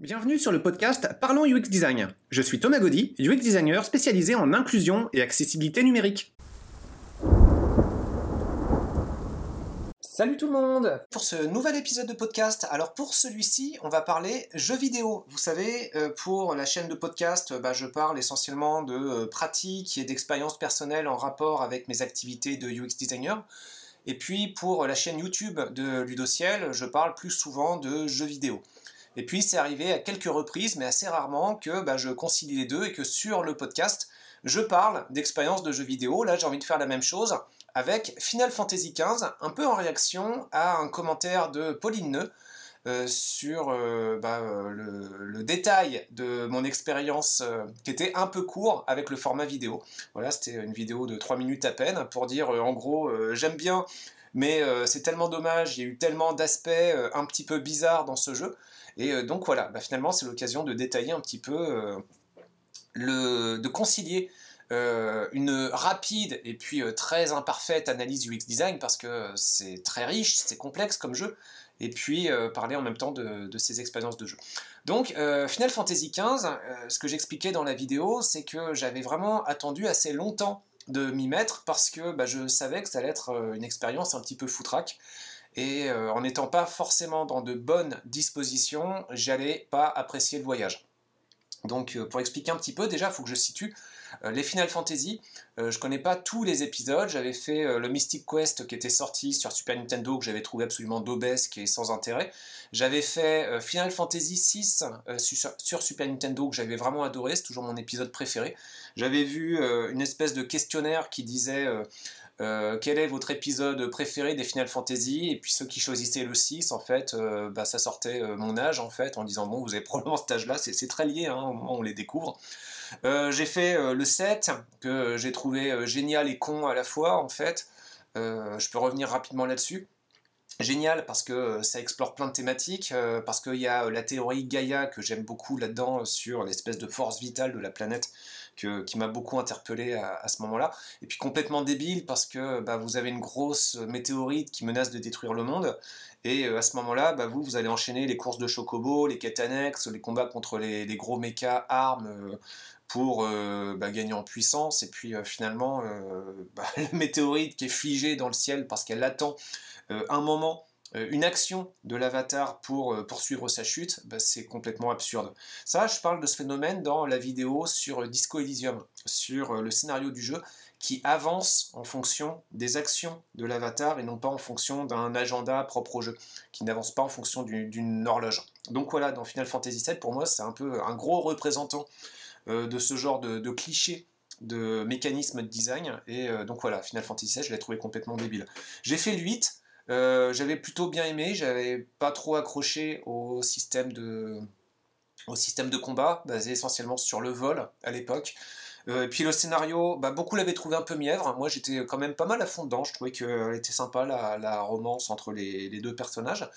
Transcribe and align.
Bienvenue 0.00 0.38
sur 0.38 0.50
le 0.50 0.62
podcast 0.62 1.10
Parlons 1.20 1.44
UX 1.44 1.68
Design. 1.68 2.08
Je 2.30 2.40
suis 2.40 2.58
Thomas 2.58 2.78
Gaudy, 2.78 3.14
UX 3.18 3.36
designer 3.36 3.84
spécialisé 3.84 4.34
en 4.34 4.54
inclusion 4.54 5.10
et 5.12 5.20
accessibilité 5.20 5.82
numérique. 5.82 6.34
Salut 10.00 10.38
tout 10.38 10.46
le 10.46 10.52
monde 10.52 11.02
Pour 11.10 11.22
ce 11.22 11.36
nouvel 11.44 11.76
épisode 11.76 12.06
de 12.06 12.14
podcast, 12.14 12.66
alors 12.70 12.94
pour 12.94 13.12
celui-ci, 13.12 13.76
on 13.82 13.90
va 13.90 14.00
parler 14.00 14.48
jeux 14.54 14.78
vidéo. 14.78 15.26
Vous 15.28 15.36
savez, 15.36 15.94
euh, 15.94 16.08
pour 16.08 16.54
la 16.54 16.64
chaîne 16.64 16.88
de 16.88 16.94
podcast, 16.94 17.52
bah, 17.60 17.74
je 17.74 17.84
parle 17.84 18.18
essentiellement 18.18 18.82
de 18.82 18.94
euh, 18.94 19.26
pratiques 19.26 19.98
et 19.98 20.04
d'expériences 20.04 20.58
personnelles 20.58 21.08
en 21.08 21.16
rapport 21.18 21.60
avec 21.60 21.88
mes 21.88 22.00
activités 22.00 22.56
de 22.56 22.70
UX 22.70 22.96
designer. 22.98 23.46
Et 24.06 24.16
puis 24.16 24.48
pour 24.48 24.86
la 24.86 24.94
chaîne 24.94 25.18
YouTube 25.18 25.60
de 25.74 26.00
Ludociel, 26.00 26.72
je 26.72 26.86
parle 26.86 27.14
plus 27.14 27.30
souvent 27.30 27.76
de 27.76 28.06
jeux 28.06 28.24
vidéo. 28.24 28.62
Et 29.16 29.26
puis 29.26 29.42
c'est 29.42 29.56
arrivé 29.56 29.92
à 29.92 29.98
quelques 29.98 30.24
reprises, 30.24 30.76
mais 30.76 30.84
assez 30.84 31.08
rarement, 31.08 31.56
que 31.56 31.80
bah, 31.80 31.96
je 31.96 32.10
concilie 32.10 32.56
les 32.56 32.64
deux 32.64 32.84
et 32.84 32.92
que 32.92 33.04
sur 33.04 33.42
le 33.42 33.56
podcast, 33.56 34.08
je 34.44 34.60
parle 34.60 35.06
d'expériences 35.10 35.62
de 35.62 35.72
jeux 35.72 35.84
vidéo. 35.84 36.24
Là, 36.24 36.36
j'ai 36.36 36.46
envie 36.46 36.58
de 36.58 36.64
faire 36.64 36.78
la 36.78 36.86
même 36.86 37.02
chose 37.02 37.36
avec 37.74 38.14
Final 38.18 38.50
Fantasy 38.50 38.92
XV, 38.92 39.28
un 39.40 39.50
peu 39.50 39.66
en 39.66 39.74
réaction 39.74 40.48
à 40.52 40.78
un 40.78 40.88
commentaire 40.88 41.50
de 41.50 41.72
Pauline 41.72 42.10
Neu 42.10 42.32
euh, 42.86 43.06
sur 43.06 43.68
euh, 43.68 44.18
bah, 44.22 44.40
euh, 44.40 44.70
le, 44.70 45.42
détail 45.44 46.06
de 46.12 46.46
mon 46.46 46.64
expérience 46.64 47.42
qui 47.84 47.90
était 47.90 48.10
un 48.14 48.26
peu 48.26 48.40
court 48.40 48.84
avec 48.86 49.10
le 49.10 49.16
format 49.18 49.44
vidéo. 49.44 49.82
Voilà, 50.14 50.30
c'était 50.30 50.52
une 50.52 50.72
vidéo 50.72 51.06
de 51.06 51.16
3 51.16 51.36
minutes 51.36 51.66
à 51.66 51.72
peine 51.72 52.06
pour 52.10 52.26
dire 52.26 52.48
en 52.48 52.72
gros, 52.72 53.10
j'aime 53.34 53.56
bien, 53.56 53.84
mais 54.32 54.62
c'est 54.86 55.02
tellement 55.02 55.28
dommage, 55.28 55.76
il 55.76 55.80
y 55.82 55.84
a 55.84 55.88
eu 55.88 55.98
tellement 55.98 56.32
d'aspects 56.32 56.70
un 57.14 57.26
petit 57.26 57.44
peu 57.44 57.58
bizarres 57.58 58.04
dans 58.04 58.16
ce 58.16 58.32
jeu 58.32 58.56
et 58.96 59.22
donc 59.24 59.44
voilà, 59.44 59.68
bah, 59.68 59.80
finalement 59.80 60.12
c'est 60.12 60.26
l'occasion 60.26 60.62
de 60.62 60.72
détailler 60.72 61.12
un 61.12 61.20
petit 61.20 61.38
peu, 61.38 62.02
le, 62.92 63.58
de 63.58 63.68
concilier 63.68 64.30
une 64.70 65.70
rapide 65.72 66.40
et 66.44 66.54
puis 66.54 66.82
très 66.94 67.32
imparfaite 67.32 67.88
analyse 67.88 68.28
UX 68.28 68.46
design 68.46 68.78
parce 68.78 68.96
que 68.96 69.32
c'est 69.34 69.82
très 69.82 70.04
riche, 70.04 70.36
c'est 70.36 70.56
complexe 70.56 70.96
comme 70.96 71.14
jeu, 71.14 71.36
et 71.80 71.90
puis 71.90 72.28
parler 72.54 72.76
en 72.76 72.82
même 72.82 72.96
temps 72.96 73.10
de, 73.12 73.58
ces 73.58 73.80
expériences 73.80 74.16
de 74.16 74.26
jeu. 74.26 74.36
Donc 74.84 75.08
Final 75.48 75.70
Fantasy 75.70 76.10
XV, 76.10 76.48
ce 76.88 76.98
que 76.98 77.08
j'expliquais 77.08 77.52
dans 77.52 77.64
la 77.64 77.74
vidéo, 77.74 78.22
c'est 78.22 78.42
que 78.42 78.74
j'avais 78.74 79.00
vraiment 79.00 79.42
attendu 79.44 79.86
assez 79.86 80.12
longtemps 80.12 80.62
de 80.88 81.10
m'y 81.10 81.28
mettre 81.28 81.64
parce 81.64 81.90
que 81.90 82.12
bah, 82.12 82.26
je 82.26 82.48
savais 82.48 82.82
que 82.82 82.88
ça 82.88 82.98
allait 82.98 83.08
être 83.08 83.54
une 83.54 83.64
expérience 83.64 84.14
un 84.14 84.20
petit 84.20 84.36
peu 84.36 84.46
foutraque 84.46 84.98
et 85.56 85.90
euh, 85.90 86.12
en 86.12 86.20
n'étant 86.20 86.46
pas 86.46 86.66
forcément 86.66 87.26
dans 87.26 87.40
de 87.40 87.54
bonnes 87.54 88.00
dispositions, 88.04 89.04
j'allais 89.10 89.66
pas 89.70 89.86
apprécier 89.86 90.38
le 90.38 90.44
voyage. 90.44 90.86
Donc 91.64 91.96
euh, 91.96 92.08
pour 92.08 92.20
expliquer 92.20 92.52
un 92.52 92.56
petit 92.56 92.72
peu, 92.72 92.86
déjà 92.86 93.08
il 93.08 93.12
faut 93.12 93.22
que 93.22 93.28
je 93.28 93.34
situe 93.34 93.74
euh, 93.74 93.76
les 94.24 94.42
Final 94.42 94.68
Fantasy. 94.68 95.20
je 95.58 95.78
connais 95.78 95.98
pas 95.98 96.16
tous 96.16 96.44
les 96.44 96.62
épisodes, 96.62 97.08
j'avais 97.08 97.32
fait 97.32 97.78
le 97.78 97.88
Mystic 97.88 98.24
Quest 98.26 98.66
qui 98.66 98.74
était 98.74 98.90
sorti 98.90 99.32
sur 99.32 99.52
Super 99.52 99.76
Nintendo 99.76 100.18
que 100.18 100.24
j'avais 100.24 100.42
trouvé 100.42 100.64
absolument 100.64 101.00
d'obèse 101.00 101.48
et 101.56 101.66
sans 101.66 101.90
intérêt. 101.90 102.32
J'avais 102.72 103.02
fait 103.02 103.60
Final 103.60 103.90
Fantasy 103.90 104.36
6 104.36 104.84
sur, 105.18 105.82
Super 105.82 106.08
Nintendo 106.08 106.48
que 106.48 106.56
j'avais 106.56 106.76
vraiment 106.76 107.02
adoré, 107.02 107.36
c'est 107.36 107.42
toujours 107.42 107.64
mon 107.64 107.76
épisode 107.76 108.12
préféré. 108.12 108.56
J'avais 108.96 109.24
vu 109.24 109.58
une 109.90 110.00
espèce 110.00 110.34
de 110.34 110.42
questionnaire 110.42 111.10
qui 111.10 111.22
disait 111.22 111.66
euh, 112.40 112.78
quel 112.78 112.98
est 112.98 113.06
votre 113.06 113.30
épisode 113.30 113.90
préféré 113.90 114.34
des 114.34 114.44
Final 114.44 114.66
Fantasy? 114.66 115.30
Et 115.30 115.36
puis 115.36 115.52
ceux 115.52 115.66
qui 115.66 115.78
choisissaient 115.78 116.24
le 116.24 116.34
6, 116.34 116.72
en 116.72 116.80
fait, 116.80 117.12
euh, 117.14 117.50
bah, 117.50 117.66
ça 117.66 117.78
sortait 117.78 118.22
euh, 118.22 118.36
mon 118.36 118.56
âge, 118.56 118.80
en 118.80 118.88
fait, 118.88 119.18
en 119.18 119.24
disant, 119.24 119.46
bon, 119.46 119.60
vous 119.62 119.74
avez 119.74 119.84
probablement 119.84 120.16
cet 120.16 120.30
âge-là, 120.30 120.56
c'est 120.56 120.88
très 120.88 121.06
lié 121.06 121.26
hein, 121.26 121.36
au 121.36 121.52
moment 121.52 121.76
où 121.76 121.78
on 121.80 121.82
les 121.82 121.94
découvre. 121.94 122.38
J'ai 123.04 123.46
fait 123.46 123.94
le 123.94 124.04
7, 124.04 124.50
que 124.80 125.16
j'ai 125.16 125.32
trouvé 125.32 125.86
génial 125.86 126.28
et 126.28 126.38
con 126.38 126.66
à 126.66 126.74
la 126.74 126.84
fois, 126.84 127.22
en 127.22 127.28
fait. 127.28 127.68
je 128.14 128.70
peux 128.70 128.78
revenir 128.78 129.08
rapidement 129.08 129.46
là-dessus 129.46 129.88
génial 130.58 131.06
parce 131.06 131.22
que 131.22 131.62
ça 131.62 131.80
explore 131.80 132.14
plein 132.14 132.26
de 132.26 132.32
thématiques, 132.32 132.92
parce 133.24 133.40
qu'il 133.40 133.54
y 133.54 133.66
a 133.66 133.88
la 133.88 134.02
théorie 134.02 134.44
Gaïa 134.44 134.86
que 134.86 135.00
j'aime 135.00 135.22
beaucoup 135.22 135.56
là-dedans 135.56 136.04
sur 136.04 136.44
l'espèce 136.44 136.76
de 136.76 136.86
force 136.86 137.18
vitale 137.20 137.52
de 137.52 137.58
la 137.58 137.70
planète 137.70 138.10
qui 138.86 138.98
m'a 138.98 139.08
beaucoup 139.08 139.38
interpellé 139.38 139.94
à, 139.94 140.28
ce 140.28 140.42
moment-là. 140.42 140.72
Et 141.02 141.06
puis 141.06 141.18
complètement 141.18 141.62
débile 141.62 142.04
parce 142.06 142.26
que 142.26 142.60
bah, 142.60 142.76
vous 142.76 142.96
avez 142.96 143.08
une 143.08 143.20
grosse 143.20 143.76
météorite 143.76 144.50
qui 144.50 144.64
menace 144.64 144.90
de 144.90 144.98
détruire 144.98 145.34
le 145.34 145.44
monde. 145.44 145.78
Et 146.24 146.44
euh, 146.44 146.58
à 146.58 146.62
ce 146.62 146.76
moment-là, 146.76 147.14
bah, 147.14 147.26
vous, 147.26 147.42
vous 147.42 147.56
allez 147.56 147.68
enchaîner 147.68 148.06
les 148.06 148.16
courses 148.16 148.38
de 148.38 148.46
chocobo, 148.46 149.06
les 149.06 149.18
quêtes 149.18 149.40
annexes, 149.40 149.86
les 149.86 150.00
combats 150.00 150.26
contre 150.26 150.58
les, 150.58 150.96
gros 150.96 151.18
mechas, 151.18 151.64
armes, 151.68 152.08
euh, 152.08 152.36
pour 152.92 153.24
euh, 153.24 153.74
bah, 153.76 153.90
gagner 153.90 154.12
en 154.12 154.22
puissance. 154.22 154.82
Et 154.82 154.90
puis 154.90 155.14
finalement, 155.24 155.82
la 156.76 156.82
météorite 156.92 157.56
qui 157.56 157.66
est 157.66 157.68
figée 157.68 158.16
dans 158.16 158.26
le 158.26 158.32
ciel 158.32 158.66
parce 158.66 158.84
qu'elle 158.84 159.04
attend 159.04 159.36
un 159.88 160.20
moment 160.20 160.64
euh, 160.96 161.06
une 161.10 161.22
action 161.22 161.72
de 161.84 161.94
l'avatar 161.94 162.60
pour 162.60 162.94
euh, 162.94 163.06
poursuivre 163.06 163.46
sa 163.48 163.62
chute, 163.62 164.00
bah, 164.06 164.18
c'est 164.18 164.44
complètement 164.44 164.90
absurde. 164.90 165.32
Ça, 165.64 165.86
je 165.86 166.00
parle 166.00 166.20
de 166.20 166.26
ce 166.26 166.34
phénomène 166.36 166.82
dans 166.82 167.06
la 167.06 167.16
vidéo 167.16 167.66
sur 167.66 168.06
Disco 168.08 168.40
Elysium, 168.40 168.82
sur 169.06 169.52
euh, 169.52 169.62
le 169.62 169.70
scénario 169.70 170.10
du 170.10 170.20
jeu 170.20 170.42
qui 170.80 171.00
avance 171.04 171.70
en 171.74 171.84
fonction 171.84 172.42
des 172.52 172.78
actions 172.78 173.22
de 173.34 173.44
l'avatar 173.44 174.00
et 174.00 174.02
non 174.02 174.16
pas 174.16 174.28
en 174.28 174.38
fonction 174.38 174.86
d'un 174.86 175.14
agenda 175.14 175.62
propre 175.62 175.96
au 175.96 176.00
jeu, 176.00 176.16
qui 176.52 176.64
n'avance 176.64 176.92
pas 176.92 177.02
en 177.02 177.08
fonction 177.08 177.42
d'une 177.42 178.08
horloge. 178.08 178.42
Donc 178.70 178.90
voilà, 178.90 179.12
dans 179.12 179.24
Final 179.24 179.46
Fantasy 179.46 179.84
VII, 179.86 179.98
pour 179.98 180.14
moi, 180.14 180.24
c'est 180.24 180.42
un 180.42 180.52
peu 180.52 180.82
un 180.82 180.94
gros 180.94 181.20
représentant 181.20 181.86
de 182.50 182.78
ce 182.78 182.96
genre 182.96 183.20
de, 183.20 183.38
de 183.38 183.50
cliché 183.50 184.06
de 184.40 184.84
mécanisme 184.84 185.42
de 185.42 185.46
design, 185.46 186.00
et 186.06 186.28
donc 186.46 186.62
voilà, 186.62 186.80
Final 186.80 187.04
Fantasy 187.04 187.40
VII, 187.40 187.46
je 187.46 187.52
l'ai 187.52 187.58
trouvé 187.58 187.76
complètement 187.76 188.16
débile. 188.16 188.46
J'ai 188.82 188.96
fait 188.96 189.12
le 189.12 189.18
8, 189.18 189.60
euh, 189.90 190.32
j'avais 190.32 190.56
plutôt 190.56 190.88
bien 190.88 191.04
aimé, 191.04 191.34
j'avais 191.34 191.88
pas 191.98 192.12
trop 192.12 192.36
accroché 192.36 193.02
au 193.06 193.42
système 193.42 193.92
de, 193.92 194.38
au 195.26 195.34
système 195.34 195.68
de 195.68 195.76
combat, 195.76 196.22
basé 196.26 196.52
essentiellement 196.52 196.96
sur 196.96 197.20
le 197.20 197.30
vol 197.30 197.68
à 197.82 197.90
l'époque. 197.90 198.34
Euh, 198.88 199.04
et 199.04 199.08
puis 199.08 199.24
le 199.24 199.32
scénario, 199.32 199.96
bah, 199.96 200.12
beaucoup 200.12 200.36
l'avaient 200.36 200.54
trouvé 200.54 200.76
un 200.76 200.82
peu 200.82 200.94
mièvre. 200.94 201.34
Moi 201.36 201.48
j'étais 201.48 201.84
quand 201.86 201.98
même 201.98 202.14
pas 202.14 202.26
mal 202.26 202.40
à 202.40 202.46
fond 202.46 202.64
dedans, 202.64 202.84
je 202.84 202.92
trouvais 202.92 203.10
qu'elle 203.10 203.54
était 203.54 203.72
sympa 203.72 204.04
la, 204.06 204.60
romance 204.60 205.10
entre 205.10 205.32
les, 205.32 205.68
deux 205.80 205.94
personnages. 205.94 206.48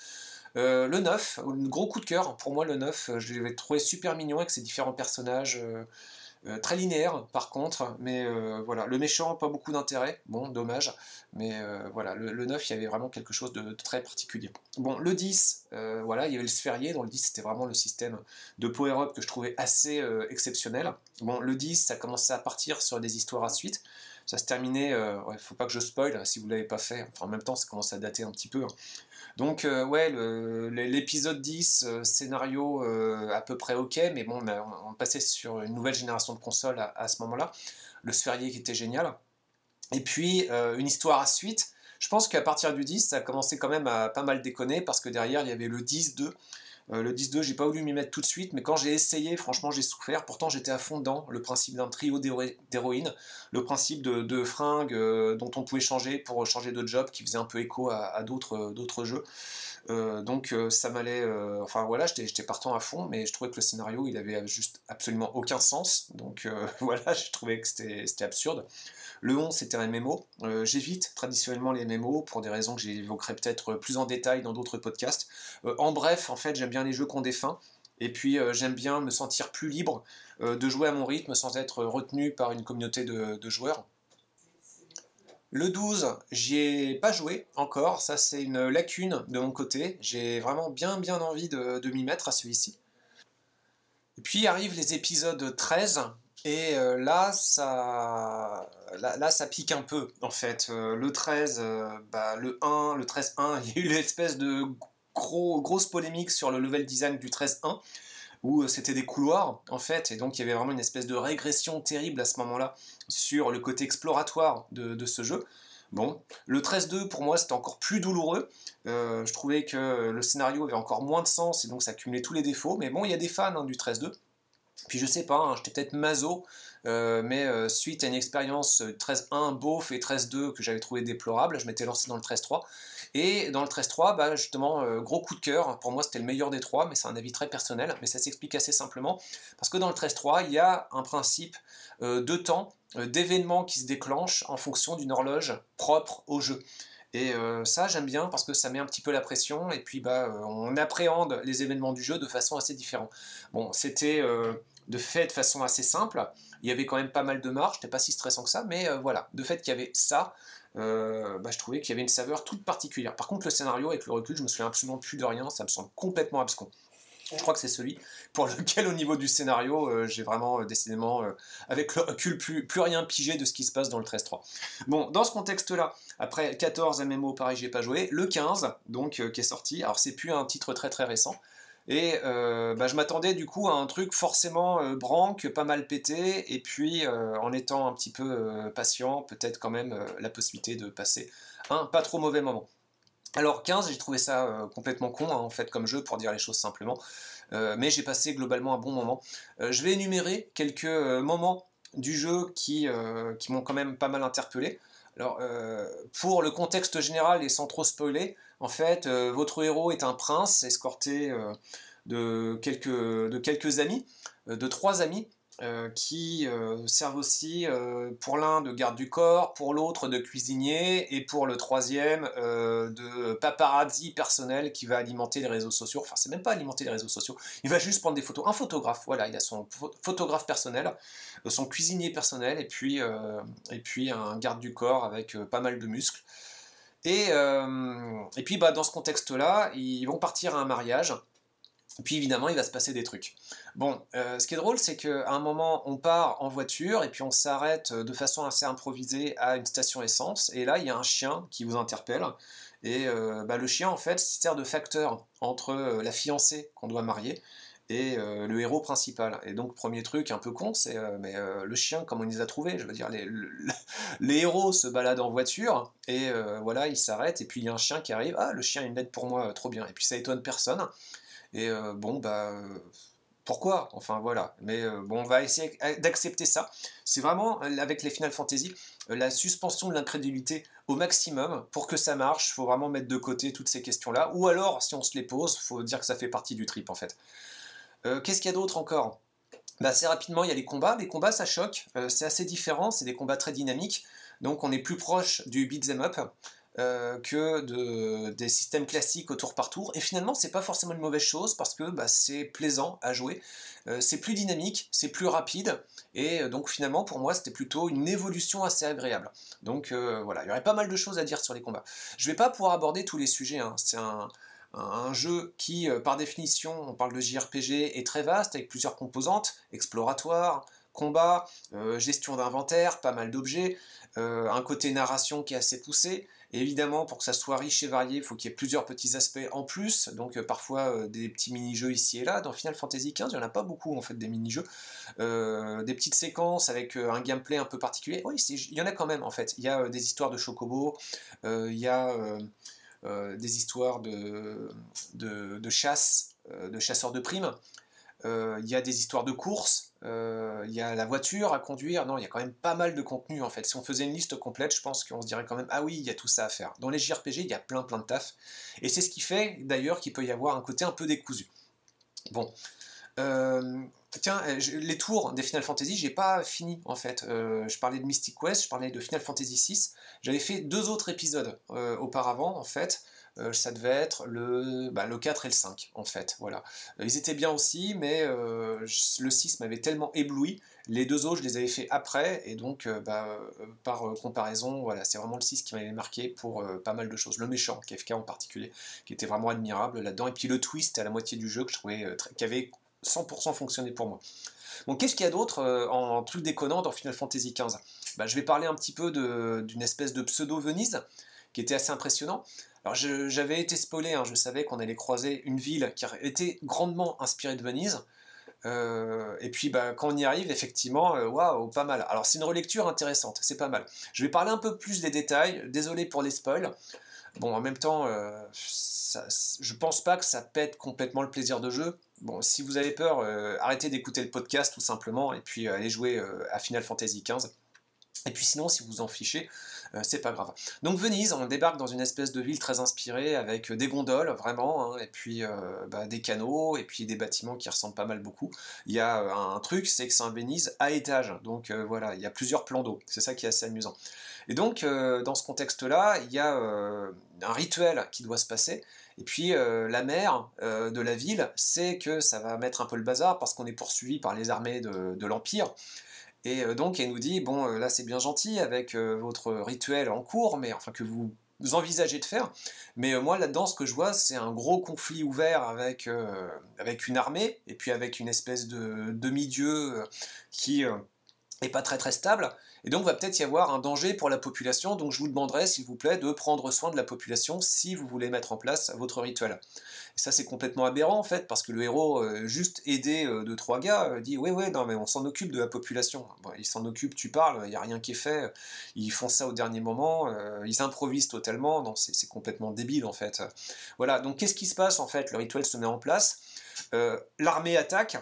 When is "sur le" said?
106.30-106.58, 113.08-113.58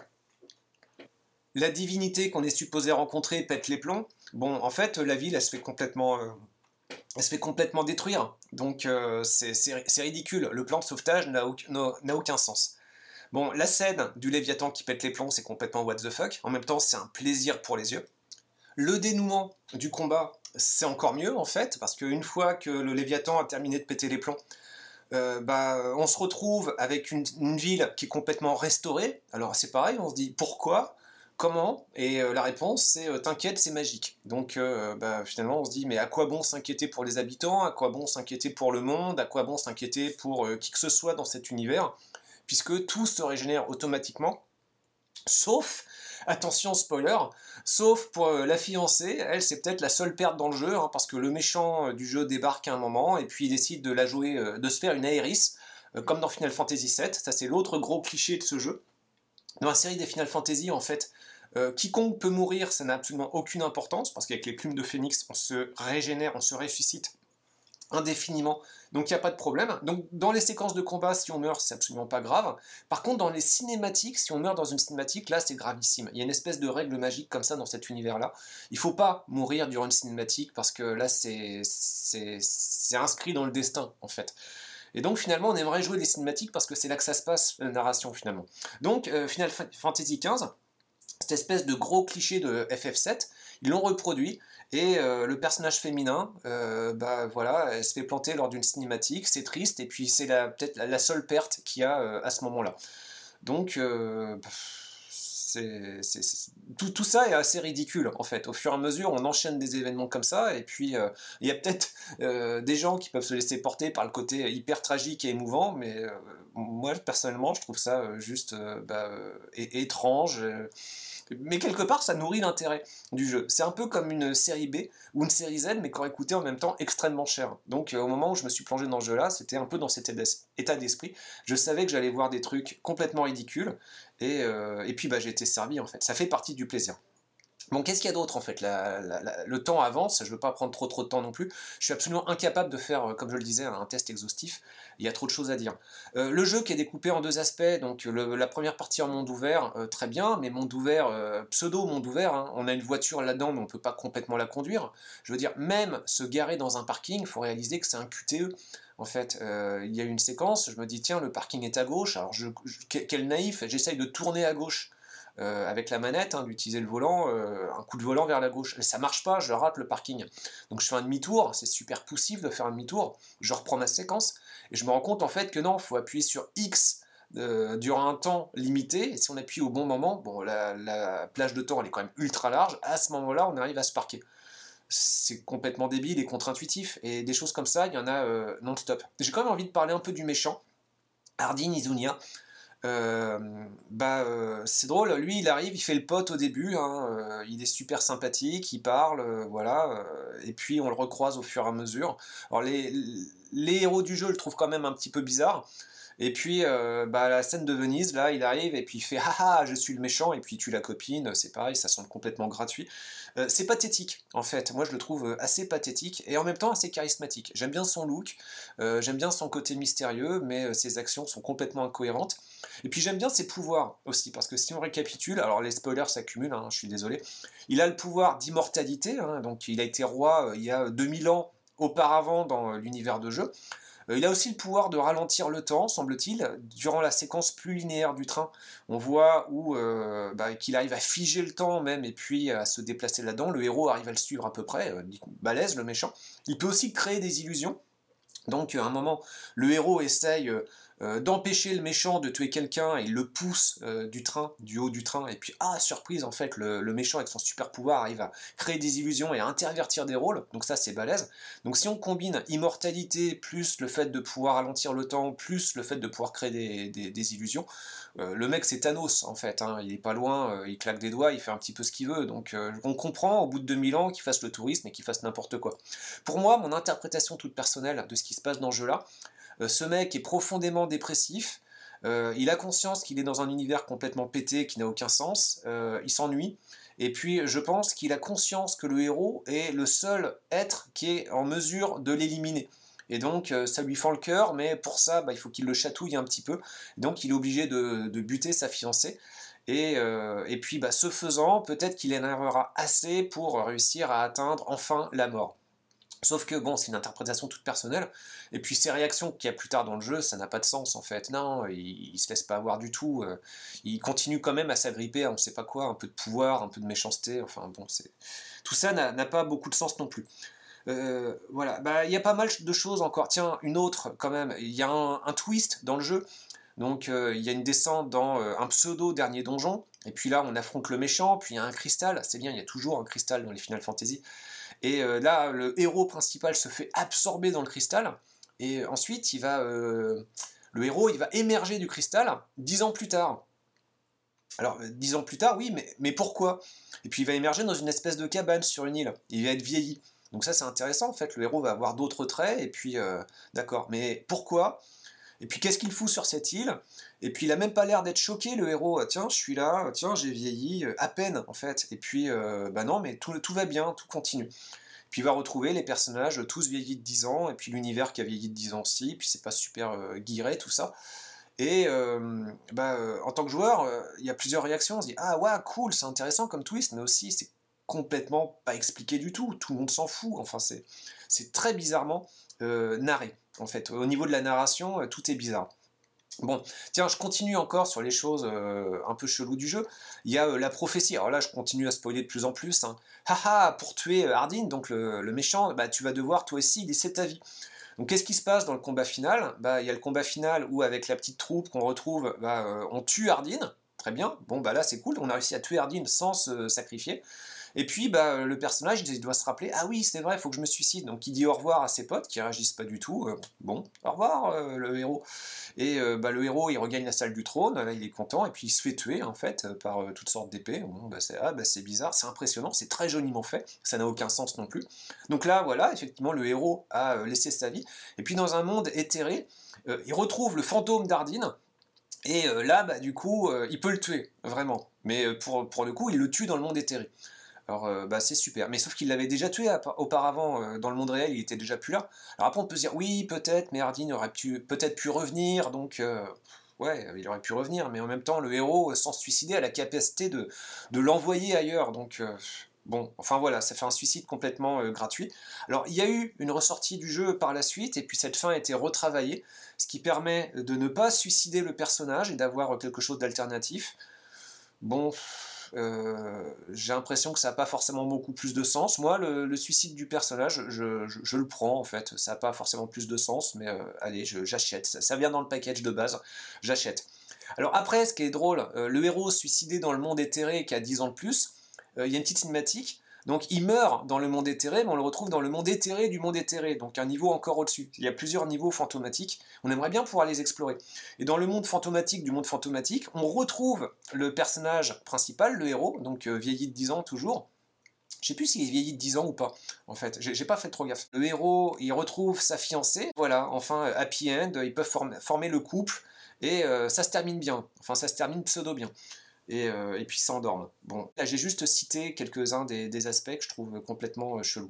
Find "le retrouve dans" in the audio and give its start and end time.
484.95-485.39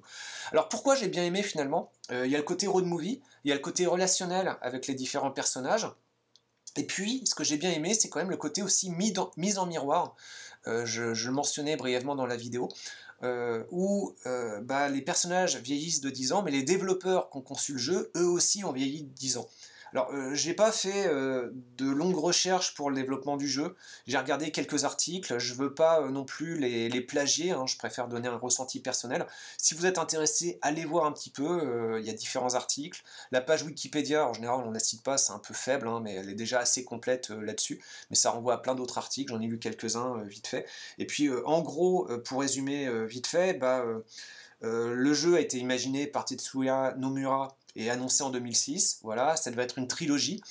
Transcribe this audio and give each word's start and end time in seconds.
Alors 0.52 0.68
pourquoi 0.68 0.96
j'ai 0.96 1.08
bien 1.08 1.24
aimé 1.24 1.44
finalement 1.44 1.92
Il 2.10 2.26
y 2.26 2.36
a 2.36 2.40
le 2.40 2.44
côté 2.44 2.66
road 2.66 2.86
movie, 2.86 3.22
il 3.44 3.50
y 3.50 3.52
a 3.52 3.56
le 3.56 3.62
côté 3.62 3.86
relationnel 3.86 4.58
avec 4.62 4.88
les 4.88 4.96
différents 4.96 5.32
personnages. 5.32 5.88
Et 6.76 6.88
puis, 6.88 7.22
ce 7.26 7.36
que 7.36 7.44
j'ai 7.44 7.58
bien 7.58 7.70
aimé, 7.70 7.94
c'est 7.94 8.10
quand 8.10 8.18
même 8.18 8.32
le 8.32 8.38
côté 8.38 8.64
aussi 8.64 8.90
mis, 8.90 9.14
en 9.20 9.66
miroir. 9.68 10.16
je, 10.66 11.14
je, 11.14 11.28
le 11.28 11.34
mentionnais 11.34 11.76
brièvement 11.76 12.16
dans 12.16 12.26
la 12.26 12.36
vidéo. 12.36 12.68
Euh, 13.24 13.64
où 13.72 14.14
euh, 14.26 14.60
bah, 14.60 14.90
les 14.90 15.02
personnages 15.02 15.56
vieillissent 15.56 16.02
de 16.02 16.10
10 16.10 16.34
ans, 16.34 16.44
mais 16.44 16.52
les 16.52 16.64
développeurs 16.64 17.30
qui 17.30 17.38
ont 17.38 17.42
conçu 17.42 17.74
le 17.74 17.78
jeu, 17.78 18.12
eux 18.18 18.28
aussi 18.28 18.66
ont 18.66 18.74
vieilli 18.74 19.04
de 19.04 19.14
10 19.14 19.38
ans. 19.38 19.48
Alors, 19.94 20.10
euh, 20.12 20.34
j'ai 20.34 20.56
pas 20.56 20.72
fait 20.72 21.06
euh, 21.06 21.52
de 21.78 21.88
longues 21.88 22.18
recherches 22.18 22.74
pour 22.74 22.90
le 22.90 22.96
développement 22.96 23.38
du 23.38 23.48
jeu. 23.48 23.76
J'ai 24.08 24.18
regardé 24.18 24.50
quelques 24.50 24.86
articles. 24.86 25.38
Je 25.38 25.54
veux 25.54 25.76
pas 25.76 26.02
euh, 26.02 26.10
non 26.10 26.26
plus 26.26 26.58
les, 26.58 27.02
plagier. 27.02 27.52
Hein. 27.52 27.66
je 27.68 27.78
préfère 27.78 28.08
donner 28.08 28.28
un 28.28 28.38
ressenti 28.38 28.80
personnel. 28.80 29.28
Si 29.58 29.76
vous 29.76 29.86
êtes 29.86 30.00
intéressé, 30.00 30.58
allez 30.64 30.86
voir 30.86 31.06
un 31.06 31.12
petit 31.12 31.30
peu. 31.30 32.00
Il 32.00 32.06
y 32.06 32.10
a 32.10 32.14
différents 32.14 32.56
articles. 32.56 33.04
La 33.32 33.42
page 33.42 33.64
Wikipédia, 33.64 34.28
en 34.28 34.34
général, 34.34 34.62
on 34.66 34.70
ne 34.70 34.74
la 34.74 34.80
cite 34.80 35.04
pas. 35.04 35.18
C'est 35.18 35.34
un 35.34 35.40
peu 35.40 35.54
faible, 35.54 35.88
hein, 35.88 36.00
mais 36.04 36.16
elle 36.16 36.30
est 36.30 36.36
déjà 36.36 36.60
assez 36.60 36.84
complète 36.84 37.30
là-dessus. 37.30 37.84
Mais 38.10 38.16
ça 38.16 38.32
renvoie 38.32 38.56
à 38.56 38.58
plein 38.58 38.74
d'autres 38.74 38.98
articles. 38.98 39.32
J'en 39.32 39.42
ai 39.42 39.48
lu 39.48 39.60
quelques-uns 39.60 40.24
vite 40.24 40.48
fait. 40.48 40.66
Et 40.98 41.06
puis, 41.06 41.30
en 41.46 41.62
gros, 41.62 42.10
pour 42.26 42.42
résumer 42.42 42.90
vite 43.06 43.28
fait, 43.28 43.54
bah, 43.54 43.86
le 44.62 45.14
jeu 45.14 45.36
a 45.36 45.40
été 45.40 45.58
imaginé 45.58 46.08
par 46.08 46.26
Tetsuya 46.26 46.96
Nomura 46.98 47.58
et 47.76 47.90
annoncé 47.90 48.24
en 48.24 48.30
2006. 48.30 49.00
Voilà, 49.04 49.36
ça 49.36 49.52
devait 49.52 49.64
être 49.64 49.78
une 49.78 49.88
trilogie. 49.88 50.42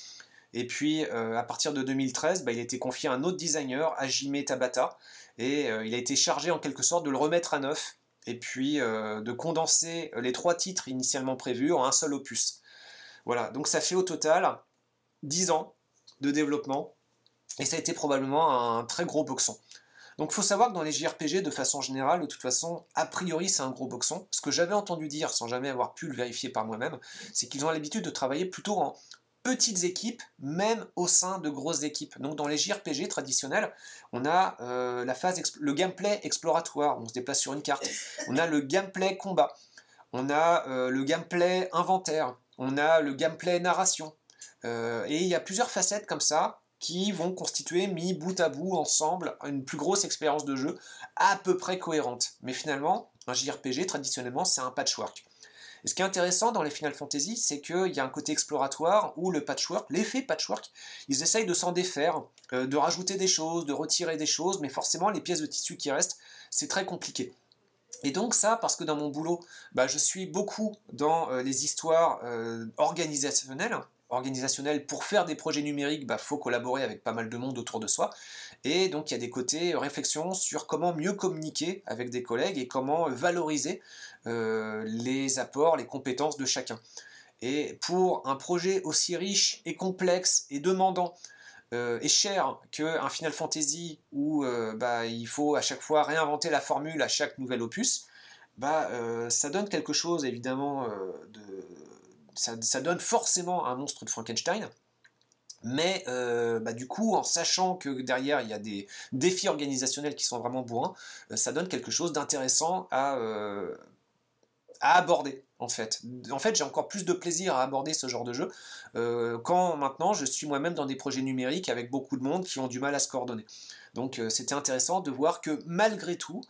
Et 0.53 0.67
puis, 0.67 1.03
euh, 1.05 1.37
à 1.37 1.43
partir 1.43 1.73
de 1.73 1.81
2013, 1.81 2.43
bah, 2.43 2.51
il 2.51 2.59
a 2.59 2.61
été 2.61 2.77
confié 2.77 3.09
à 3.09 3.13
un 3.13 3.23
autre 3.23 3.37
designer, 3.37 3.93
Hajime 3.97 4.43
Tabata, 4.43 4.97
et 5.37 5.69
euh, 5.71 5.85
il 5.85 5.93
a 5.95 5.97
été 5.97 6.15
chargé 6.15 6.51
en 6.51 6.59
quelque 6.59 6.83
sorte 6.83 7.05
de 7.05 7.09
le 7.09 7.17
remettre 7.17 7.55
à 7.55 7.59
neuf, 7.59 7.97
et 8.27 8.37
puis 8.37 8.79
euh, 8.79 9.21
de 9.21 9.31
condenser 9.31 10.11
les 10.15 10.31
trois 10.31 10.55
titres 10.55 10.87
initialement 10.87 11.35
prévus 11.35 11.73
en 11.73 11.83
un 11.83 11.91
seul 11.91 12.13
opus. 12.13 12.61
Voilà, 13.25 13.49
donc 13.49 13.67
ça 13.67 13.81
fait 13.81 13.95
au 13.95 14.03
total 14.03 14.59
10 15.23 15.49
ans 15.49 15.75
de 16.21 16.29
développement, 16.29 16.95
et 17.59 17.65
ça 17.65 17.75
a 17.75 17.79
été 17.79 17.93
probablement 17.93 18.77
un 18.77 18.85
très 18.85 19.05
gros 19.05 19.23
boxon. 19.23 19.57
Donc 20.17 20.31
il 20.31 20.35
faut 20.35 20.41
savoir 20.41 20.69
que 20.69 20.73
dans 20.73 20.83
les 20.83 20.91
JRPG, 20.91 21.41
de 21.41 21.49
façon 21.49 21.81
générale, 21.81 22.21
de 22.21 22.25
toute 22.25 22.41
façon, 22.41 22.85
a 22.95 23.05
priori 23.05 23.49
c'est 23.49 23.63
un 23.63 23.71
gros 23.71 23.87
boxon. 23.87 24.27
Ce 24.31 24.41
que 24.41 24.51
j'avais 24.51 24.73
entendu 24.73 25.07
dire, 25.07 25.29
sans 25.29 25.47
jamais 25.47 25.69
avoir 25.69 25.93
pu 25.93 26.07
le 26.07 26.15
vérifier 26.15 26.49
par 26.49 26.65
moi-même, 26.65 26.99
c'est 27.33 27.47
qu'ils 27.47 27.65
ont 27.65 27.71
l'habitude 27.71 28.03
de 28.03 28.09
travailler 28.09 28.45
plutôt 28.45 28.79
en 28.79 28.95
petites 29.43 29.83
équipes, 29.83 30.21
même 30.39 30.85
au 30.95 31.07
sein 31.07 31.37
de 31.39 31.49
grosses 31.49 31.83
équipes. 31.83 32.19
Donc 32.19 32.35
dans 32.35 32.47
les 32.47 32.57
JRPG 32.57 33.09
traditionnels, 33.09 33.73
on 34.13 34.25
a 34.25 34.55
euh, 34.61 35.05
la 35.05 35.13
phase 35.13 35.41
le 35.59 35.73
gameplay 35.73 36.19
exploratoire, 36.23 36.99
on 36.99 37.07
se 37.07 37.13
déplace 37.13 37.41
sur 37.41 37.53
une 37.53 37.61
carte. 37.61 37.87
On 38.29 38.37
a 38.37 38.47
le 38.47 38.61
gameplay 38.61 39.17
combat. 39.17 39.53
On 40.13 40.29
a 40.29 40.67
euh, 40.67 40.89
le 40.89 41.03
gameplay 41.03 41.69
inventaire. 41.73 42.37
On 42.57 42.77
a 42.77 43.01
le 43.01 43.13
gameplay 43.13 43.59
narration. 43.59 44.15
Euh, 44.63 45.05
et 45.07 45.17
il 45.17 45.27
y 45.27 45.35
a 45.35 45.41
plusieurs 45.41 45.69
facettes 45.69 46.05
comme 46.05 46.21
ça 46.21 46.62
qui 46.83 47.13
vont 47.13 47.31
constituer, 47.31 47.87
mis 47.87 48.13
bout 48.13 48.37
à 48.41 48.49
bout 48.49 48.75
ensemble, 48.75 49.37
une 49.45 49.63
plus 49.63 49.77
grosse 49.77 50.03
expérience 50.03 50.43
de 50.43 50.57
jeu 50.57 50.77
à 51.15 51.37
peu 51.37 51.55
près 51.55 51.79
cohérente. 51.79 52.33
Mais 52.41 52.51
finalement, 52.51 53.09
un 53.25 53.33
JRPG, 53.33 53.85
traditionnellement, 53.87 54.43
c'est 54.43 54.59
un 54.59 54.69
patchwork. 54.69 55.23
Et 55.85 55.87
ce 55.87 55.95
qui 55.95 56.01
est 56.01 56.05
intéressant 56.05 56.51
dans 56.51 56.61
les 56.61 56.69
Final 56.69 56.93
Fantasy, 56.93 57.37
c'est 57.37 57.61
qu'il 57.61 57.87
y 57.87 58.01
a 58.01 58.03
un 58.03 58.09
côté 58.09 58.33
exploratoire 58.33 59.13
où 59.15 59.31
le 59.31 59.45
patchwork, 59.45 59.85
l'effet 59.89 60.23
patchwork, 60.23 60.71
ils 61.07 61.23
essayent 61.23 61.45
de 61.45 61.53
s'en 61.53 61.71
défaire, 61.71 62.21
euh, 62.51 62.67
de 62.67 62.75
rajouter 62.75 63.15
des 63.15 63.27
choses, 63.27 63.65
de 63.65 63.73
retirer 63.73 64.17
des 64.17 64.25
choses, 64.25 64.59
mais 64.59 64.69
forcément, 64.69 65.09
les 65.09 65.21
pièces 65.21 65.41
de 65.41 65.45
tissu 65.45 65.77
qui 65.77 65.89
restent, 65.89 66.17
c'est 66.49 66.67
très 66.67 66.85
compliqué. 66.85 67.33
Et 68.03 68.11
donc 68.11 68.33
ça, 68.33 68.57
parce 68.57 68.75
que 68.75 68.83
dans 68.83 68.97
mon 68.97 69.07
boulot, 69.07 69.39
bah, 69.71 69.87
je 69.87 69.97
suis 69.97 70.25
beaucoup 70.25 70.75
dans 70.91 71.31
euh, 71.31 71.43
les 71.43 71.63
histoires 71.63 72.19
euh, 72.25 72.65
organisationnelles, 72.75 73.77
organisationnel, 74.13 74.85
pour 74.85 75.03
faire 75.03 75.25
des 75.25 75.35
projets 75.35 75.61
numériques, 75.61 76.01
il 76.01 76.07
bah, 76.07 76.17
faut 76.17 76.37
collaborer 76.37 76.83
avec 76.83 77.03
pas 77.03 77.13
mal 77.13 77.29
de 77.29 77.37
monde 77.37 77.57
autour 77.57 77.79
de 77.79 77.87
soi. 77.87 78.09
Et 78.63 78.87
donc 78.89 79.11
il 79.11 79.13
y 79.13 79.17
a 79.17 79.19
des 79.19 79.29
côtés 79.29 79.75
réflexion 79.75 80.33
sur 80.33 80.67
comment 80.67 80.93
mieux 80.93 81.13
communiquer 81.13 81.83
avec 81.85 82.09
des 82.09 82.23
collègues 82.23 82.57
et 82.57 82.67
comment 82.67 83.09
valoriser 83.09 83.81
euh, 84.25 84.83
les 84.85 85.39
apports, 85.39 85.75
les 85.75 85.85
compétences 85.85 86.37
de 86.37 86.45
chacun. 86.45 86.79
Et 87.41 87.77
pour 87.81 88.27
un 88.27 88.35
projet 88.35 88.81
aussi 88.83 89.17
riche 89.17 89.61
et 89.65 89.75
complexe 89.75 90.45
et 90.49 90.59
demandant 90.59 91.13
euh, 91.73 91.99
et 92.01 92.07
cher 92.07 92.59
qu'un 92.71 93.09
Final 93.09 93.33
Fantasy 93.33 93.99
où 94.13 94.45
euh, 94.45 94.75
bah, 94.75 95.05
il 95.05 95.27
faut 95.27 95.55
à 95.55 95.61
chaque 95.61 95.81
fois 95.81 96.03
réinventer 96.03 96.49
la 96.49 96.61
formule 96.61 97.01
à 97.01 97.09
chaque 97.09 97.37
nouvel 97.37 97.61
opus, 97.61 98.05
bah, 98.57 98.87
ça 99.29 99.49
donne 99.49 99.67
quelque 99.67 99.93
chose 99.93 100.25
évidemment 100.25 100.87
de 100.87 101.41
ça, 102.35 102.81
donne 102.81 102.99
forcément 102.99 103.65
un 103.65 103.75
monstre 103.75 104.05
de 104.05 104.09
Frankenstein. 104.09 104.69
Mais 105.63 106.03
euh, 106.07 106.59
bah, 106.59 106.73
du 106.73 106.87
coup, 106.87 107.15
en 107.15 107.23
sachant 107.23 107.75
que 107.75 108.01
derrière 108.01 108.41
il 108.41 108.49
y 108.49 108.53
a 108.53 108.59
des 108.59 108.87
défis 109.13 109.47
organisationnels 109.47 110.15
qui 110.15 110.25
sont 110.25 110.39
vraiment 110.39 110.61
bourrins, 110.61 110.93
euh, 111.31 111.37
ça 111.37 111.53
donne 111.53 111.69
quelque 111.69 111.89
chose 111.89 112.11
d'intéressant 112.11 112.87
à, 112.91 113.15
euh, 113.15 113.73
à 114.81 114.97
aborder 114.97 115.43
en 115.59 115.69
fait. 115.69 116.01
En 116.31 116.39
fait, 116.39 116.55
j'ai 116.57 116.65
encore 116.65 116.89
plus 116.89 117.05
de 117.05 117.13
plaisir 117.13 117.55
à 117.55 117.63
aborder 117.63 117.93
ce 117.93 118.07
genre 118.07 118.25
de 118.25 118.33
jeu 118.33 118.51
quand 119.43 119.77
maintenant 119.77 120.13
je 120.13 120.25
suis 120.25 120.45
moi-même 120.45 120.73
dans 120.75 120.85
des 120.85 120.95
projets 120.95 121.21
numériques 121.21 121.69
avec 121.69 121.89
beaucoup 121.89 122.17
de 122.17 122.21
monde 122.21 122.43
qui 122.43 122.59
ont 122.59 122.67
du 122.67 122.79
mal 122.79 122.93
à 122.93 122.99
se 122.99 123.07
coordonner. 123.07 123.45
Donc 123.93 124.21
c'était 124.29 124.53
intéressant 124.53 124.99
de 124.99 125.09
voir 125.09 125.39
que 125.39 125.63
malgré 125.65 126.17
tout, 126.17 126.41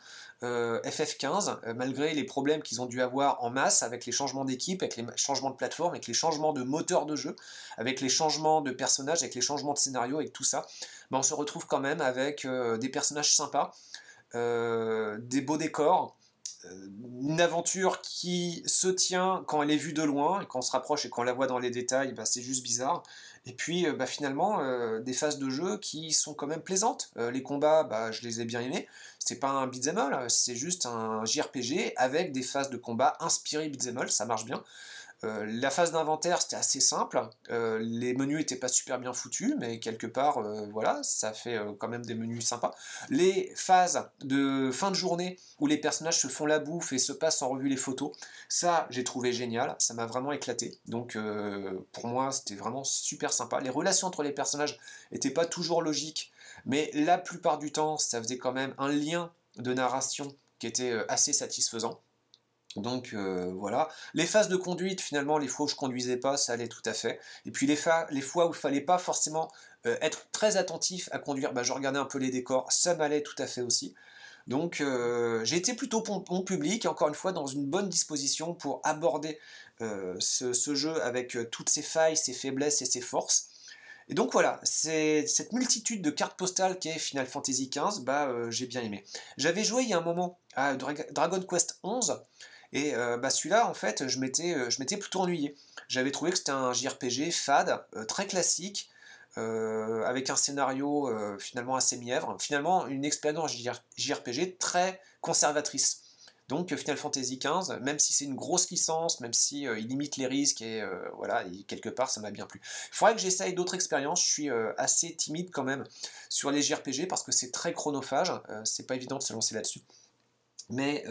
euh, 0.44 0.82
FF15, 0.82 1.58
euh, 1.66 1.74
malgré 1.74 2.14
les 2.14 2.24
problèmes 2.24 2.62
qu'ils 2.62 2.82
ont 2.82 2.86
dû 2.86 3.02
avoir 3.02 3.44
en 3.44 3.50
masse 3.50 3.82
avec 3.82 4.06
les 4.06 4.12
changements 4.12 4.46
d'équipe, 4.46 4.82
avec 4.84 4.98
les 4.98 5.06
changements 5.16 5.50
de 5.50 5.56
plateforme, 5.56 5.92
avec 5.92 6.06
les 6.08 6.14
changements 6.14 6.54
de 6.54 6.64
moteur 6.64 7.06
de 7.06 7.16
jeu, 7.16 7.36
avec 7.78 8.02
les 8.02 8.10
changements 8.10 8.62
de 8.62 8.72
personnages, 8.72 9.22
avec 9.22 9.36
les 9.36 9.42
changements 9.42 9.74
de 9.74 9.78
scénario, 9.78 10.18
avec 10.18 10.34
tout 10.34 10.44
ça, 10.44 10.66
ben, 11.12 11.20
on 11.20 11.24
se 11.24 11.34
retrouve 11.34 11.66
quand 11.66 11.80
même 11.80 12.02
avec 12.02 12.46
euh, 12.46 12.78
des 12.78 12.90
personnages 12.90 13.36
sympas, 13.36 13.72
des 14.34 15.42
beaux 15.42 15.58
décors, 15.58 16.18
une 17.22 17.40
aventure 17.40 18.02
qui 18.02 18.64
se 18.66 18.88
tient 18.88 19.44
quand 19.48 19.62
elle 19.62 19.70
est 19.70 19.78
vue 19.78 19.94
de 19.94 20.02
loin, 20.02 20.42
et 20.42 20.46
quand 20.48 20.60
on 20.60 20.64
se 20.64 20.72
rapproche 20.72 21.06
et 21.06 21.10
qu'on 21.10 21.24
la 21.24 21.34
voit 21.34 21.46
dans 21.46 21.60
les 21.60 21.70
détails, 21.70 22.14
ben, 22.14 22.26
c'est 22.26 22.42
juste 22.42 22.64
bizarre. 22.64 23.04
Et 23.46 23.54
puis 23.54 23.86
bah, 23.92 24.06
finalement, 24.06 24.60
des 25.00 25.14
phases 25.14 25.38
de 25.38 25.50
jeu 25.50 25.78
qui 25.78 26.14
sont 26.14 26.34
quand 26.34 26.48
même 26.48 26.62
plaisantes. 26.62 27.12
les 27.18 27.44
combats, 27.44 27.84
bah, 27.84 28.12
je 28.12 28.22
les 28.22 28.42
ai 28.42 28.46
bien 28.46 28.62
aimés 28.62 28.88
c'est 29.26 29.40
pas 29.40 29.50
un 29.50 29.68
beat'em 29.68 30.28
c'est 30.28 30.56
juste 30.56 30.86
un 30.86 31.24
JRPG 31.26 31.94
avec 31.96 32.32
des 32.32 32.44
phases 32.44 32.70
de 32.70 32.78
combat 32.78 33.16
inspirées 33.20 33.70
beat'em 33.70 34.08
ça 34.08 34.26
marche 34.26 34.46
bien. 34.46 34.64
Euh, 35.24 35.46
la 35.48 35.70
phase 35.70 35.92
d'inventaire 35.92 36.42
c'était 36.42 36.56
assez 36.56 36.80
simple, 36.80 37.22
euh, 37.50 37.80
les 37.82 38.14
menus 38.14 38.42
étaient 38.42 38.56
pas 38.56 38.68
super 38.68 39.00
bien 39.00 39.14
foutus, 39.14 39.56
mais 39.58 39.80
quelque 39.80 40.08
part, 40.08 40.38
euh, 40.38 40.68
voilà, 40.72 41.02
ça 41.04 41.34
fait 41.34 41.60
quand 41.80 41.88
même 41.88 42.06
des 42.06 42.16
menus 42.16 42.46
sympas. 42.46 42.74
Les 43.10 43.54
phases 43.56 44.10
de 44.22 44.72
fin 44.72 44.92
de 44.92 44.96
journée 44.96 45.40
où 45.60 45.68
les 45.68 45.78
personnages 45.78 46.20
se 46.20 46.28
font 46.28 46.46
la 46.46 46.60
bouffe 46.60 46.94
et 46.94 46.98
se 46.98 47.14
passent 47.14 47.42
en 47.42 47.50
revue 47.50 47.70
les 47.70 47.78
photos, 47.78 48.12
ça 48.50 48.88
j'ai 48.90 49.04
trouvé 49.04 49.32
génial, 49.34 49.76
ça 49.80 49.94
m'a 49.94 50.06
vraiment 50.06 50.32
éclaté. 50.32 50.78
Donc 50.88 51.18
pour 51.92 52.08
moi 52.08 52.32
c'était 52.32 52.56
vraiment 52.56 52.84
super 52.84 53.32
sympa. 53.32 53.60
Les 53.62 53.70
relations 53.70 54.08
entre 54.08 54.24
les 54.24 54.32
personnages 54.32 54.80
n'étaient 55.12 55.30
pas 55.30 55.46
toujours 55.46 55.82
logiques, 55.82 56.32
mais 56.66 56.92
la 56.94 57.18
plupart 57.18 57.60
du 57.60 57.72
temps, 57.72 57.98
ça 57.98 58.22
faisait 58.22 58.38
quand 58.38 58.54
même 58.54 58.74
un 58.78 58.90
lien 58.90 59.32
de 59.58 59.74
narration 59.74 60.36
qui 60.60 60.68
était 60.68 60.94
assez 61.08 61.34
satisfaisant. 61.34 62.00
Donc 62.76 63.14
euh, 63.14 63.52
voilà. 63.56 63.90
Les 64.14 64.26
phases 64.26 64.48
de 64.48 64.56
conduite, 64.56 65.02
finalement, 65.02 65.38
les 65.38 65.48
fois 65.48 65.66
où 65.66 65.70
je 65.70 65.76
conduisais 65.76 66.18
pas, 66.18 66.38
ça 66.38 66.54
allait 66.54 66.68
tout 66.68 66.82
à 66.86 66.94
fait. 66.94 67.20
Et 67.46 67.52
puis 67.52 67.68
les, 67.68 67.76
fois 67.76 68.08
où 68.12 68.50
il 68.50 68.56
fallait 68.56 68.82
pas 68.82 68.98
forcément 68.98 69.52
euh, 69.86 69.98
être 70.02 70.28
très 70.32 70.58
attentif 70.58 71.10
à 71.12 71.20
conduire, 71.20 71.54
bah, 71.54 71.64
je 71.64 71.72
regardais 71.72 72.00
un 72.00 72.06
peu 72.06 72.18
les 72.18 72.32
décors, 72.32 72.72
ça 72.72 72.96
m'allait 72.96 73.22
tout 73.22 73.36
à 73.38 73.48
fait 73.48 73.62
aussi. 73.62 73.94
Donc 74.46 74.84
j'ai 75.44 75.56
été 75.56 75.74
plutôt 75.74 76.02
bon, 76.02 76.42
public, 76.42 76.86
encore 76.86 77.08
une 77.08 77.16
fois 77.16 77.32
dans 77.32 77.48
une 77.48 77.66
bonne 77.66 77.88
disposition 77.88 78.54
pour 78.54 78.82
aborder 78.84 79.40
ce, 79.80 80.76
jeu 80.76 81.02
avec 81.02 81.38
toutes 81.50 81.70
ses 81.70 81.82
failles, 81.82 82.18
ses 82.18 82.34
faiblesses 82.34 82.82
et 82.82 82.86
ses 82.86 83.00
forces. 83.00 83.48
Et 84.10 84.16
donc 84.16 84.34
voilà, 84.34 84.60
cette 84.64 85.54
multitude 85.54 86.02
de 86.02 86.10
cartes 86.10 86.38
postales 86.38 86.78
qui 86.78 86.90
est 86.90 87.00
Final 87.00 87.26
Fantasy 87.26 87.70
XV, 87.70 88.02
bah 88.02 88.30
j'ai 88.50 88.68
bien 88.68 88.82
aimé. 88.82 89.06
J'avais 89.38 89.64
joué 89.64 89.84
il 89.84 89.90
y 89.90 89.94
a 89.94 89.98
un 90.00 90.02
moment 90.02 90.38
à 90.58 90.76
Dragon 90.76 91.42
Quest 91.42 91.80
XI, 91.82 92.12
et 92.74 92.94
bah 93.22 93.30
celui-là 93.30 93.70
en 93.70 93.74
fait 93.74 94.08
je 94.08 94.20
m'étais 94.20 94.98
plutôt 94.98 95.22
ennuyé. 95.22 95.56
J'avais 95.88 96.12
trouvé 96.12 96.32
que 96.32 96.38
c'était 96.38 96.52
un 96.52 96.74
JRPG 96.74 97.32
fade, 97.32 97.86
très 98.08 98.28
classique, 98.28 98.90
euh, 99.40 100.04
avec 100.06 100.30
un 100.30 100.36
scénario 100.36 101.10
euh, 101.10 101.40
finalement 101.40 101.76
assez 101.76 101.98
mièvre, 101.98 102.38
finalement 102.40 102.86
une 102.86 103.04
expérience 103.04 103.52
JRPG 103.98 104.60
très 104.60 105.02
conservatrice. 105.22 106.02
Donc 106.50 106.76
Final 106.76 106.98
Fantasy 106.98 107.40
XV, 107.40 107.80
même 107.82 107.98
si 107.98 108.14
c'est 108.14 108.26
une 108.26 108.36
grosse 108.36 108.70
licence, 108.70 109.22
même 109.22 109.34
si 109.34 109.66
euh, 109.66 109.80
il 109.80 109.88
limite 109.88 110.18
les 110.18 110.28
risques 110.28 110.62
et 110.62 110.84
voilà, 111.16 111.46
quelque 111.68 111.90
part 111.90 112.12
ça 112.12 112.22
m'a 112.22 112.30
bien 112.30 112.46
plu. 112.46 112.62
Il 112.92 112.96
faudrait 112.96 113.16
que 113.16 113.22
j'essaye 113.22 113.56
d'autres 113.56 113.74
expériences. 113.74 114.22
Je 114.22 114.32
suis 114.32 114.50
assez 114.78 115.16
timide 115.16 115.50
quand 115.52 115.64
même 115.64 115.84
sur 116.30 116.52
les 116.52 116.62
JRPG 116.62 117.08
parce 117.08 117.24
que 117.24 117.32
c'est 117.32 117.52
très 117.52 117.74
chronophage. 117.74 118.32
c'est 118.66 118.86
pas 118.86 118.96
évident 118.96 119.18
de 119.18 119.24
se 119.24 119.34
lancer 119.34 119.56
là-dessus. 119.56 119.82
Mais 120.70 121.06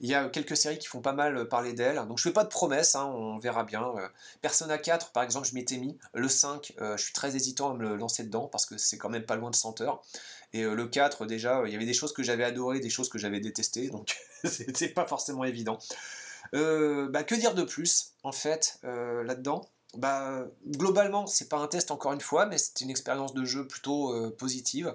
il 0.00 0.08
y 0.08 0.14
a 0.14 0.28
quelques 0.28 0.56
séries 0.56 0.78
qui 0.78 0.86
font 0.86 1.02
pas 1.02 1.12
mal 1.12 1.46
parler 1.48 1.74
d'elle. 1.74 1.96
Donc 2.08 2.18
je 2.18 2.22
fais 2.22 2.32
pas 2.32 2.44
de 2.44 2.48
promesses, 2.48 2.94
hein, 2.94 3.04
on 3.06 3.38
verra 3.38 3.64
bien. 3.64 3.92
Euh, 3.96 4.08
Persona 4.40 4.78
4, 4.78 5.12
par 5.12 5.22
exemple, 5.22 5.46
je 5.46 5.54
m'étais 5.54 5.76
mis. 5.76 5.98
Le 6.14 6.28
5, 6.28 6.74
euh, 6.80 6.96
je 6.96 7.04
suis 7.04 7.12
très 7.12 7.36
hésitant 7.36 7.72
à 7.72 7.74
me 7.74 7.94
lancer 7.94 8.24
dedans 8.24 8.46
parce 8.46 8.64
que 8.64 8.78
c'est 8.78 8.96
quand 8.96 9.10
même 9.10 9.24
pas 9.26 9.36
loin 9.36 9.50
de 9.50 9.56
100 9.56 9.82
heures. 9.82 10.02
Et 10.54 10.62
euh, 10.62 10.74
le 10.74 10.86
4, 10.86 11.26
déjà, 11.26 11.62
il 11.66 11.72
y 11.72 11.76
avait 11.76 11.84
des 11.84 11.94
choses 11.94 12.14
que 12.14 12.22
j'avais 12.22 12.44
adorées, 12.44 12.80
des 12.80 12.90
choses 12.90 13.10
que 13.10 13.18
j'avais 13.18 13.40
détestées, 13.40 13.90
donc 13.90 14.16
c'était 14.44 14.88
pas 14.88 15.06
forcément 15.06 15.44
évident. 15.44 15.78
Bah, 16.52 17.22
que 17.22 17.34
dire 17.34 17.54
de 17.54 17.62
plus, 17.62 18.14
en 18.24 18.32
fait, 18.32 18.80
là-dedans? 18.82 19.68
Bah, 19.96 20.46
globalement, 20.66 21.26
c'est 21.26 21.48
pas 21.48 21.58
un 21.58 21.68
test 21.68 21.90
encore 21.90 22.12
une 22.12 22.20
fois, 22.20 22.46
mais 22.46 22.58
c'est 22.58 22.80
une 22.80 22.90
expérience 22.90 23.34
de 23.34 23.44
jeu 23.44 23.68
plutôt 23.68 24.30
positive. 24.32 24.94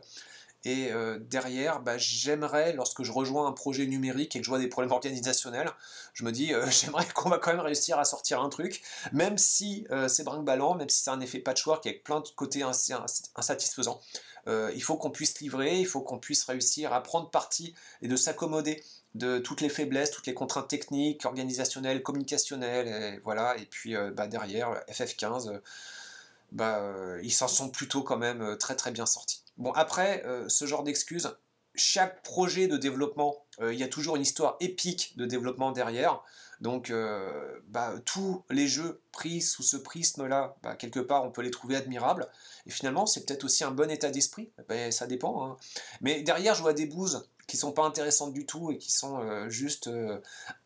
Et 0.66 0.92
euh, 0.92 1.20
derrière, 1.20 1.80
bah, 1.80 2.00
j'aimerais, 2.00 2.74
lorsque 2.74 3.04
je 3.04 3.12
rejoins 3.12 3.48
un 3.48 3.52
projet 3.52 3.86
numérique 3.86 4.36
et 4.36 4.40
que 4.40 4.46
je 4.46 4.50
vois 4.50 4.58
des 4.58 4.68
problèmes 4.68 4.92
organisationnels, 4.92 5.72
je 6.14 6.26
me 6.26 6.32
dis, 6.32 6.54
euh, 6.54 6.66
j'aimerais 6.72 7.06
qu'on 7.14 7.30
va 7.30 7.38
quand 7.38 7.52
même 7.52 7.62
réussir 7.62 8.00
à 8.00 8.04
sortir 8.04 8.42
un 8.42 8.50
truc, 8.50 8.82
même 9.14 9.38
si 9.38 9.86
euh, 9.92 10.08
c'est 10.08 10.24
brinque-ballant, 10.24 10.74
même 10.74 10.90
si 10.90 11.04
c'est 11.04 11.12
un 11.12 11.22
effet 11.22 11.38
patchwork 11.38 11.86
avec 11.86 12.04
plein 12.04 12.20
de 12.20 12.28
côtés 12.36 12.64
insatisfaisants. 12.64 14.02
il 14.48 14.82
faut 14.82 14.98
qu'on 14.98 15.12
puisse 15.12 15.40
livrer, 15.40 15.80
il 15.80 15.86
faut 15.86 16.02
qu'on 16.02 16.20
puisse 16.20 16.44
réussir 16.46 16.94
à 16.94 17.04
prendre 17.04 17.30
parti 17.30 17.76
et 18.02 18.08
de 18.08 18.16
s'accommoder 18.16 18.84
de 19.14 19.38
toutes 19.38 19.62
les 19.62 19.70
faiblesses, 19.70 20.12
toutes 20.12 20.28
les 20.28 20.34
contraintes 20.34 20.68
techniques, 20.68 21.26
organisationnelles, 21.26 22.02
communicationnelles, 22.04 22.88
et 22.88 23.20
voilà. 23.24 23.56
Et 23.58 23.66
puis 23.66 23.96
bah, 24.14 24.28
derrière, 24.28 24.84
FF15, 24.90 25.62
bah, 26.56 26.82
ils 27.22 27.32
s'en 27.32 27.48
sont 27.48 27.70
plutôt 27.70 28.02
quand 28.02 28.18
même 28.18 28.58
très 28.58 28.76
très 28.76 28.92
bien 28.92 29.06
sortis. 29.06 29.46
Bon, 29.58 29.72
après, 29.72 30.24
euh, 30.26 30.50
ce 30.50 30.66
genre 30.66 30.84
d'excuses, 30.84 31.38
chaque 31.76 32.24
projet 32.24 32.68
de 32.68 32.78
développement, 32.78 33.46
euh, 33.62 33.74
il 33.74 33.80
y 33.80 33.84
a 33.84 33.88
toujours 33.88 34.16
une 34.16 34.22
histoire 34.22 34.58
épique 34.60 35.14
de 35.18 35.26
développement 35.26 35.72
derrière. 35.72 36.22
Donc, 36.62 36.90
euh, 36.90 37.60
bah, 37.68 37.96
tous 38.06 38.44
les 38.50 38.68
jeux 38.68 39.02
pris 39.12 39.42
sous 39.42 39.64
ce 39.64 39.78
prisme-là, 39.78 40.56
bah, 40.64 40.76
quelque 40.76 41.00
part, 41.00 41.24
on 41.24 41.32
peut 41.32 41.42
les 41.42 41.52
trouver 41.52 41.76
admirables. 41.76 42.28
Et 42.66 42.72
finalement, 42.72 43.06
c'est 43.06 43.26
peut-être 43.26 43.44
aussi 43.44 43.64
un 43.64 43.72
bon 43.72 43.90
état 43.92 44.10
d'esprit. 44.10 44.52
Ben, 44.68 44.92
ça 44.92 45.08
dépend. 45.08 45.46
Hein. 45.46 45.58
Mais 46.02 46.22
derrière, 46.22 46.56
je 46.56 46.62
vois 46.62 46.74
des 46.74 46.86
bouses 46.86 47.28
qui 47.48 47.58
sont 47.58 47.72
pas 47.72 47.84
intéressantes 47.84 48.34
du 48.34 48.46
tout 48.46 48.72
et 48.72 48.78
qui 48.78 48.92
sont 48.92 49.50
juste 49.50 49.90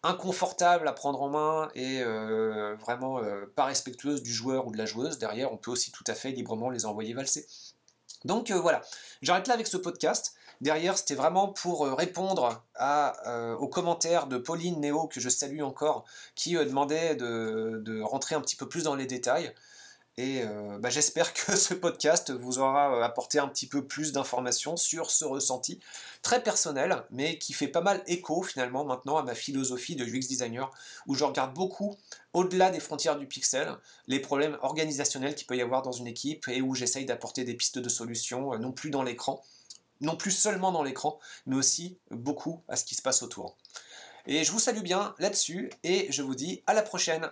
inconfortables 0.03 0.87
à 0.87 0.93
prendre 0.93 1.21
en 1.21 1.29
main 1.29 1.69
et 1.75 2.03
vraiment 2.79 3.19
pas 3.55 3.65
respectueuses 3.65 4.23
du 4.23 4.31
joueur 4.31 4.67
ou 4.67 4.71
de 4.71 4.77
la 4.77 4.85
joueuse. 4.85 5.17
Derrière, 5.17 5.51
on 5.51 5.57
peut 5.57 5.71
aussi 5.71 5.91
tout 5.91 6.05
à 6.07 6.13
fait 6.13 6.31
librement 6.31 6.69
les 6.69 6.85
envoyer 6.85 7.13
valser. 7.13 7.45
Donc 8.25 8.51
euh, 8.51 8.59
voilà, 8.59 8.81
j'arrête 9.21 9.47
là 9.47 9.53
avec 9.53 9.67
ce 9.67 9.77
podcast. 9.77 10.33
Derrière, 10.61 10.97
c'était 10.97 11.15
vraiment 11.15 11.47
pour 11.47 11.85
euh, 11.85 11.93
répondre 11.93 12.61
euh, 12.81 13.55
aux 13.55 13.69
commentaires 13.69 14.27
de 14.27 14.37
Pauline 14.37 14.81
Néo, 14.81 15.07
que 15.07 15.21
je 15.21 15.29
salue 15.29 15.61
encore, 15.61 16.03
qui 16.35 16.55
demandait 16.55 17.15
de, 17.15 18.01
rentrer 18.01 18.35
un 18.35 18.41
petit 18.41 18.57
peu 18.57 18.67
plus 18.67 18.83
dans 18.83 18.95
les 18.95 19.05
détails. 19.05 19.53
Et 20.19 20.41
euh, 20.43 20.77
bah, 20.79 20.89
j'espère 20.89 21.33
que 21.33 21.55
ce 21.55 21.73
podcast 21.73 22.29
vous 22.31 22.59
aura 22.59 22.93
euh, 22.93 23.03
apporté 23.03 23.39
un 23.39 23.47
petit 23.47 23.67
peu 23.67 23.87
plus 23.87 24.11
d'informations 24.11 24.75
sur 24.75 25.11
ce 25.11 25.23
ressenti 25.23 25.79
très 26.23 26.43
personnel, 26.43 27.05
mais 27.09 27.37
qui 27.37 27.53
fait 27.53 27.69
pas 27.69 27.79
mal 27.79 28.03
écho 28.05 28.43
finalement 28.43 28.83
maintenant 28.83 29.15
à 29.15 29.23
ma 29.23 29.33
philosophie 29.33 29.95
de 29.95 30.03
UX 30.03 30.27
designer, 30.27 30.69
où 31.07 31.15
je 31.15 31.23
regarde 31.23 31.53
beaucoup 31.53 31.95
au-delà 32.33 32.69
des 32.69 32.81
frontières 32.81 33.17
du 33.17 33.27
pixel, 33.27 33.77
les 34.07 34.19
problèmes 34.19 34.57
organisationnels 34.61 35.35
qu'il 35.35 35.47
peut 35.47 35.55
y 35.55 35.61
avoir 35.61 35.83
dans 35.83 35.93
une 35.93 36.07
équipe 36.07 36.49
et 36.49 36.61
où 36.61 36.75
j'essaye 36.75 37.05
d'apporter 37.05 37.45
des 37.45 37.53
pistes 37.53 37.79
de 37.79 37.87
solutions, 37.87 38.53
euh, 38.53 38.57
non 38.57 38.73
plus 38.73 38.89
dans 38.89 39.03
l'écran, 39.03 39.41
non 40.01 40.17
plus 40.17 40.31
seulement 40.31 40.73
dans 40.73 40.83
l'écran, 40.83 41.17
mais 41.45 41.55
aussi 41.55 41.97
beaucoup 42.11 42.61
à 42.67 42.75
ce 42.75 42.83
qui 42.83 42.95
se 42.95 43.01
passe 43.01 43.23
autour. 43.23 43.55
Et 44.25 44.43
je 44.43 44.51
vous 44.51 44.59
salue 44.59 44.81
bien 44.81 45.15
là-dessus 45.17 45.69
et 45.85 46.11
je 46.11 46.23
vous 46.23 46.35
dis 46.35 46.61
à 46.67 46.73
la 46.73 46.81
prochaine. 46.81 47.31